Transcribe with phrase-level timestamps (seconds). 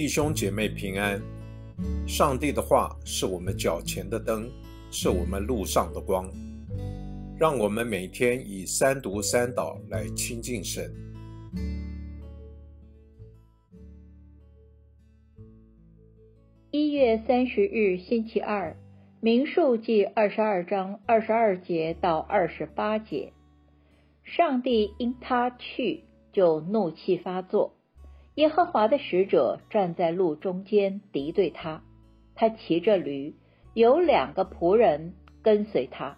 [0.00, 1.20] 弟兄姐妹平安。
[2.08, 4.50] 上帝的话是我们脚前的灯，
[4.90, 6.26] 是我们路上的光。
[7.38, 10.90] 让我们每天以三读三祷来亲近神。
[16.70, 18.74] 一月三十日，星期二，
[19.20, 23.34] 明数记二十二章二十二节到二十八节。
[24.24, 27.74] 上帝因他去，就怒气发作。
[28.40, 31.82] 耶和华的使者站在路中间敌对他，
[32.34, 33.34] 他骑着驴，
[33.74, 36.16] 有两个仆人跟随他。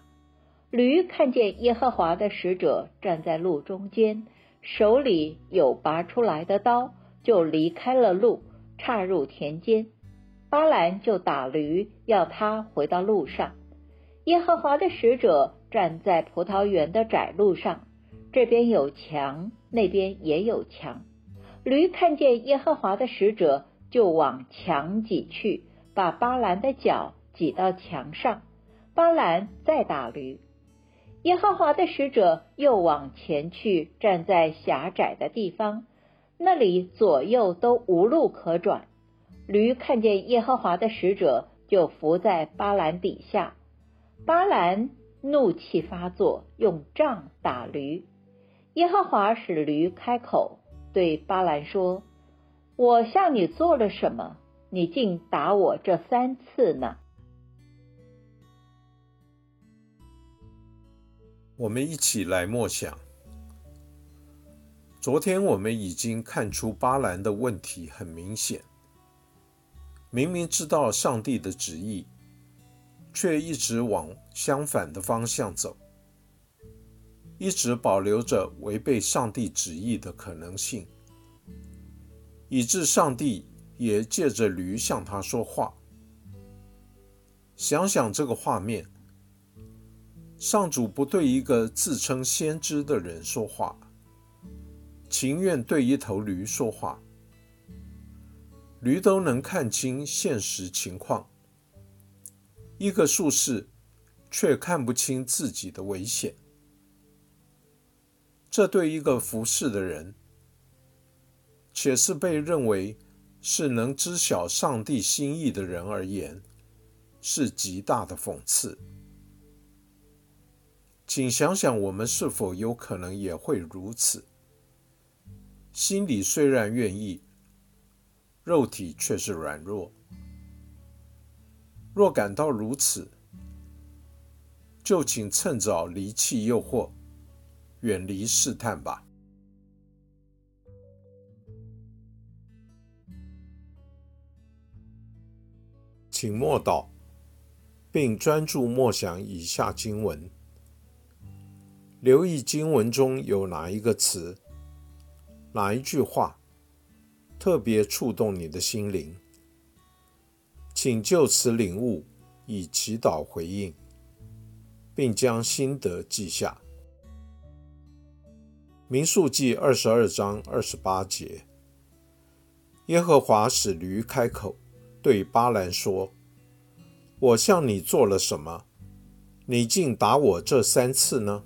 [0.71, 4.25] 驴看见耶和华的使者站在路中间，
[4.61, 8.41] 手里有拔出来的刀，就离开了路，
[8.77, 9.87] 岔入田间。
[10.49, 13.51] 巴兰就打驴，要他回到路上。
[14.23, 17.85] 耶和华的使者站在葡萄园的窄路上，
[18.31, 21.01] 这边有墙，那边也有墙。
[21.63, 28.41] 驴看见耶和华的使者，就往墙挤去，把巴兰的脚挤到墙上。
[28.93, 30.39] 巴兰再打驴。
[31.23, 35.85] 耶和华的使者又往前去，站在狭窄的地方，
[36.37, 38.87] 那里左右都无路可转。
[39.47, 43.55] 驴看见耶和华的使者，就伏在巴兰底下。
[44.25, 44.89] 巴兰
[45.21, 48.03] 怒气发作，用杖打驴。
[48.73, 50.59] 耶和华使驴开口。
[50.93, 52.03] 对巴兰说
[52.77, 54.37] ：“我向你做了什么？
[54.69, 56.97] 你竟打我这三次呢？”
[61.57, 62.97] 我们一起来默想。
[64.99, 68.61] 昨天我们已经看出巴兰的问题很明显，
[70.11, 72.07] 明明知道上帝的旨意，
[73.13, 75.75] 却一直往相反的方向走。
[77.43, 80.87] 一直保留着违背上帝旨意的可能性，
[82.47, 85.73] 以致上帝也借着驴向他说话。
[87.57, 88.87] 想想这个画面：
[90.37, 93.77] 上主不对一个自称先知的人说话，
[95.09, 96.97] 情愿对一头驴说话。
[98.79, 101.29] 驴都能看清现实情况，
[102.77, 103.67] 一个术士
[104.31, 106.33] 却看不清自己的危险。
[108.53, 110.13] 这对一个服侍的人，
[111.73, 112.95] 且是被认为
[113.41, 116.39] 是能知晓上帝心意的人而言，
[117.19, 118.77] 是极大的讽刺。
[121.07, 124.23] 请想想，我们是否有可能也会如此？
[125.71, 127.23] 心里虽然愿意，
[128.43, 129.91] 肉体却是软弱。
[131.95, 133.09] 若感到如此，
[134.83, 136.91] 就请趁早离弃诱惑。
[137.83, 139.03] 远离试探吧，
[146.09, 146.87] 请默祷，
[147.91, 150.31] 并专注默想以下经文，
[151.99, 154.33] 留意经文中有哪一个词、
[155.51, 156.39] 哪一句话
[157.37, 159.13] 特别触动你的心灵，
[160.73, 162.05] 请就此领悟，
[162.45, 163.75] 以祈祷回应，
[164.95, 166.57] 并将心得记下。
[168.93, 171.47] 民数记二十二章二十八节，
[172.85, 174.55] 耶和华使驴开口，
[175.01, 176.13] 对巴兰说
[177.19, 178.65] ：“我向你做了什么？
[179.47, 181.43] 你竟打我这三次呢？”